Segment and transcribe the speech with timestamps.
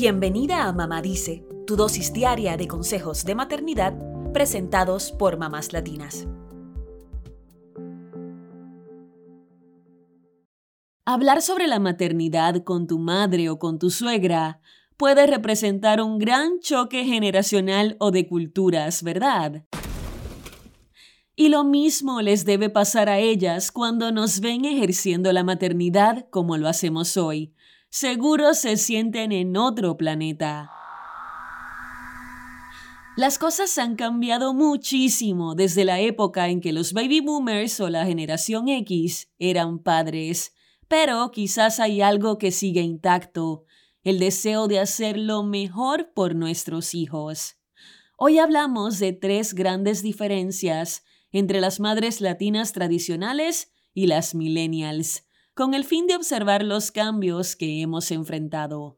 [0.00, 3.98] Bienvenida a Mamá Dice, tu dosis diaria de consejos de maternidad
[4.32, 6.28] presentados por mamás latinas.
[11.04, 14.60] Hablar sobre la maternidad con tu madre o con tu suegra
[14.96, 19.64] puede representar un gran choque generacional o de culturas, ¿verdad?
[21.34, 26.56] Y lo mismo les debe pasar a ellas cuando nos ven ejerciendo la maternidad como
[26.56, 27.52] lo hacemos hoy.
[27.90, 30.70] Seguro se sienten en otro planeta.
[33.16, 38.04] Las cosas han cambiado muchísimo desde la época en que los baby boomers o la
[38.04, 40.52] generación X eran padres,
[40.86, 43.64] pero quizás hay algo que sigue intacto,
[44.02, 47.56] el deseo de hacer lo mejor por nuestros hijos.
[48.18, 55.24] Hoy hablamos de tres grandes diferencias entre las madres latinas tradicionales y las millennials,
[55.58, 58.96] con el fin de observar los cambios que hemos enfrentado.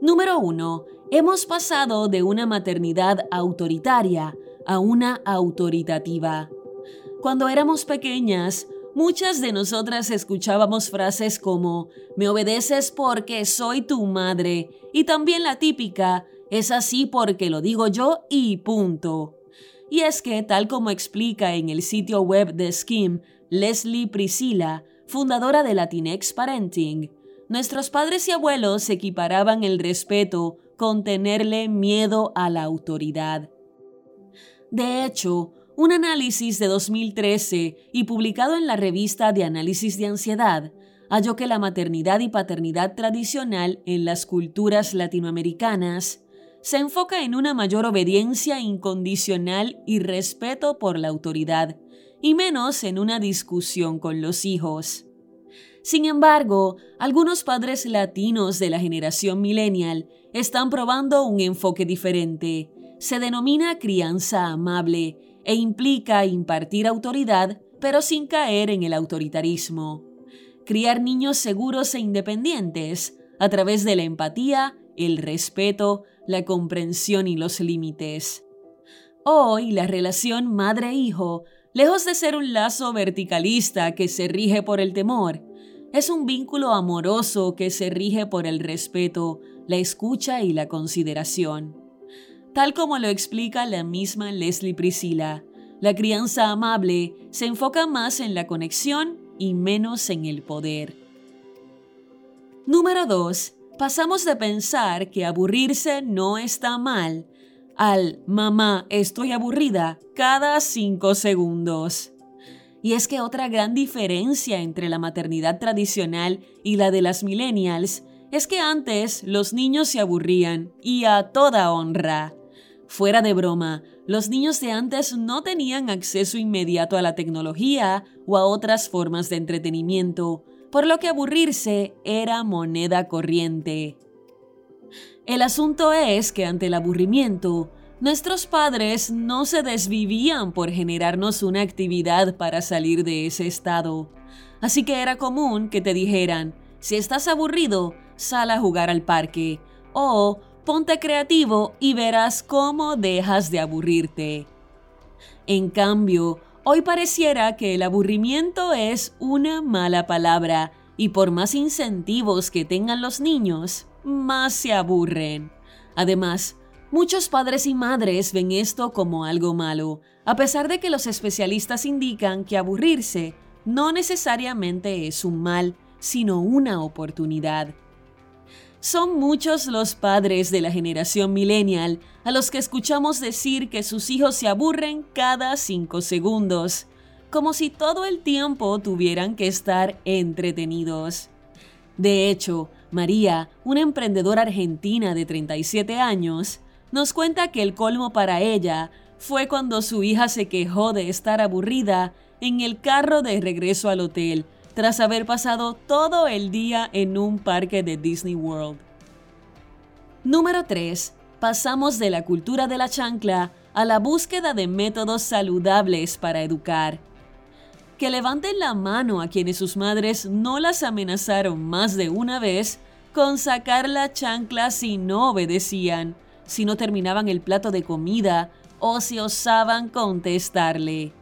[0.00, 0.84] Número 1.
[1.12, 6.50] Hemos pasado de una maternidad autoritaria a una autoritativa.
[7.22, 14.68] Cuando éramos pequeñas, muchas de nosotras escuchábamos frases como me obedeces porque soy tu madre
[14.92, 19.43] y también la típica es así porque lo digo yo y punto.
[19.94, 25.62] Y es que, tal como explica en el sitio web de Skim Leslie Priscilla, fundadora
[25.62, 27.12] de Latinx Parenting,
[27.48, 33.50] nuestros padres y abuelos equiparaban el respeto con tenerle miedo a la autoridad.
[34.72, 40.72] De hecho, un análisis de 2013 y publicado en la revista de análisis de ansiedad
[41.08, 46.23] halló que la maternidad y paternidad tradicional en las culturas latinoamericanas
[46.64, 51.76] se enfoca en una mayor obediencia incondicional y respeto por la autoridad,
[52.22, 55.04] y menos en una discusión con los hijos.
[55.82, 62.70] Sin embargo, algunos padres latinos de la generación millennial están probando un enfoque diferente.
[62.98, 70.02] Se denomina crianza amable e implica impartir autoridad, pero sin caer en el autoritarismo.
[70.64, 77.36] Criar niños seguros e independientes a través de la empatía, el respeto, la comprensión y
[77.36, 78.44] los límites.
[79.24, 84.92] Hoy la relación madre-hijo, lejos de ser un lazo verticalista que se rige por el
[84.92, 85.42] temor,
[85.92, 91.76] es un vínculo amoroso que se rige por el respeto, la escucha y la consideración.
[92.52, 95.44] Tal como lo explica la misma Leslie Priscilla,
[95.80, 101.03] la crianza amable se enfoca más en la conexión y menos en el poder.
[102.66, 107.26] Número 2 pasamos de pensar que aburrirse no está mal
[107.76, 112.12] al mamá, estoy aburrida cada cinco segundos.
[112.82, 118.04] Y es que otra gran diferencia entre la maternidad tradicional y la de las millennials
[118.30, 122.34] es que antes los niños se aburrían y a toda honra.
[122.86, 128.36] Fuera de broma, los niños de antes no tenían acceso inmediato a la tecnología o
[128.36, 130.44] a otras formas de entretenimiento,
[130.74, 133.96] por lo que aburrirse era moneda corriente.
[135.24, 137.70] El asunto es que ante el aburrimiento,
[138.00, 144.10] nuestros padres no se desvivían por generarnos una actividad para salir de ese estado.
[144.60, 149.60] Así que era común que te dijeran, si estás aburrido, sal a jugar al parque
[149.92, 154.48] o ponte creativo y verás cómo dejas de aburrirte.
[155.46, 162.50] En cambio, Hoy pareciera que el aburrimiento es una mala palabra y por más incentivos
[162.50, 165.52] que tengan los niños, más se aburren.
[165.94, 166.56] Además,
[166.90, 171.84] muchos padres y madres ven esto como algo malo, a pesar de que los especialistas
[171.84, 173.34] indican que aburrirse
[173.66, 177.74] no necesariamente es un mal, sino una oportunidad.
[178.84, 184.10] Son muchos los padres de la generación millennial a los que escuchamos decir que sus
[184.10, 186.86] hijos se aburren cada cinco segundos,
[187.30, 191.30] como si todo el tiempo tuvieran que estar entretenidos.
[191.96, 196.60] De hecho, María, una emprendedora argentina de 37 años,
[196.92, 201.40] nos cuenta que el colmo para ella fue cuando su hija se quejó de estar
[201.40, 207.16] aburrida en el carro de regreso al hotel tras haber pasado todo el día en
[207.16, 208.78] un parque de Disney World.
[210.24, 211.14] Número 3.
[211.38, 216.98] Pasamos de la cultura de la chancla a la búsqueda de métodos saludables para educar.
[217.98, 222.78] Que levanten la mano a quienes sus madres no las amenazaron más de una vez
[223.12, 226.16] con sacar la chancla si no obedecían,
[226.46, 228.50] si no terminaban el plato de comida
[228.80, 231.12] o si osaban contestarle.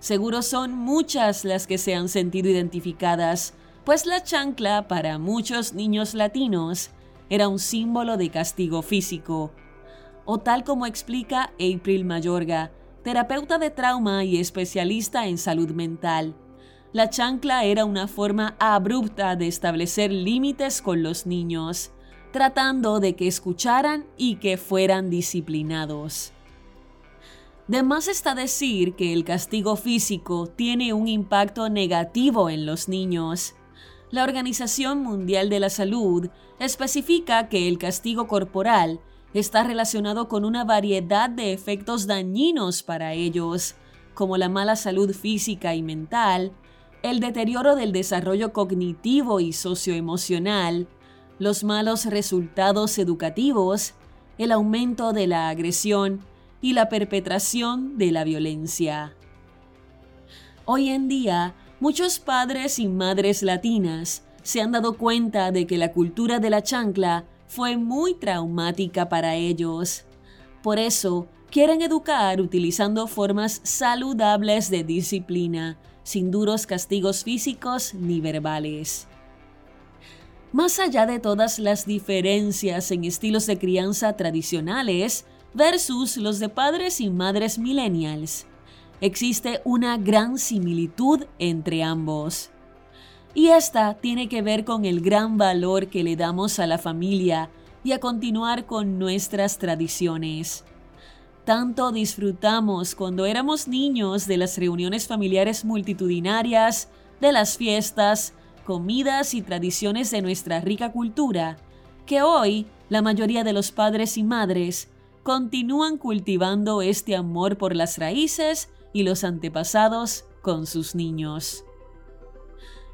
[0.00, 3.54] Seguro son muchas las que se han sentido identificadas,
[3.84, 6.90] pues la chancla para muchos niños latinos
[7.30, 9.50] era un símbolo de castigo físico,
[10.24, 12.70] o tal como explica April Mayorga,
[13.02, 16.34] terapeuta de trauma y especialista en salud mental.
[16.92, 21.90] La chancla era una forma abrupta de establecer límites con los niños,
[22.32, 26.32] tratando de que escucharan y que fueran disciplinados.
[27.68, 33.56] De más está decir que el castigo físico tiene un impacto negativo en los niños.
[34.10, 39.00] La Organización Mundial de la Salud especifica que el castigo corporal
[39.34, 43.74] está relacionado con una variedad de efectos dañinos para ellos,
[44.14, 46.52] como la mala salud física y mental,
[47.02, 50.88] el deterioro del desarrollo cognitivo y socioemocional,
[51.38, 53.92] los malos resultados educativos,
[54.38, 56.22] el aumento de la agresión
[56.60, 59.14] y la perpetración de la violencia.
[60.64, 65.92] Hoy en día, muchos padres y madres latinas se han dado cuenta de que la
[65.92, 70.04] cultura de la chancla fue muy traumática para ellos.
[70.62, 79.06] Por eso, quieren educar utilizando formas saludables de disciplina, sin duros castigos físicos ni verbales.
[80.52, 87.00] Más allá de todas las diferencias en estilos de crianza tradicionales versus los de padres
[87.00, 88.46] y madres millennials,
[89.00, 92.50] existe una gran similitud entre ambos.
[93.34, 97.50] Y esta tiene que ver con el gran valor que le damos a la familia
[97.84, 100.64] y a continuar con nuestras tradiciones.
[101.44, 106.88] Tanto disfrutamos cuando éramos niños de las reuniones familiares multitudinarias,
[107.20, 108.34] de las fiestas,
[108.66, 111.56] comidas y tradiciones de nuestra rica cultura,
[112.04, 114.88] que hoy la mayoría de los padres y madres
[115.28, 121.66] continúan cultivando este amor por las raíces y los antepasados con sus niños.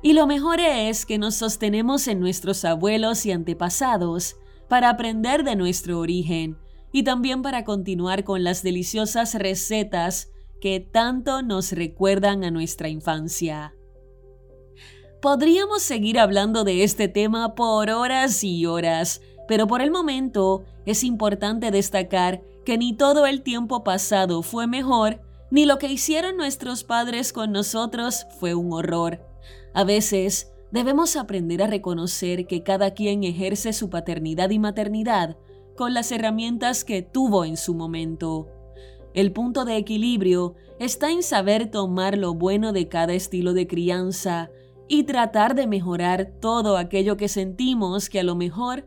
[0.00, 4.36] Y lo mejor es que nos sostenemos en nuestros abuelos y antepasados
[4.68, 6.56] para aprender de nuestro origen
[6.92, 10.30] y también para continuar con las deliciosas recetas
[10.60, 13.74] que tanto nos recuerdan a nuestra infancia.
[15.20, 21.02] Podríamos seguir hablando de este tema por horas y horas, pero por el momento es
[21.02, 26.84] importante destacar que ni todo el tiempo pasado fue mejor, ni lo que hicieron nuestros
[26.84, 29.26] padres con nosotros fue un horror.
[29.74, 35.36] A veces debemos aprender a reconocer que cada quien ejerce su paternidad y maternidad
[35.76, 38.46] con las herramientas que tuvo en su momento.
[39.14, 44.48] El punto de equilibrio está en saber tomar lo bueno de cada estilo de crianza
[44.86, 48.86] y tratar de mejorar todo aquello que sentimos que a lo mejor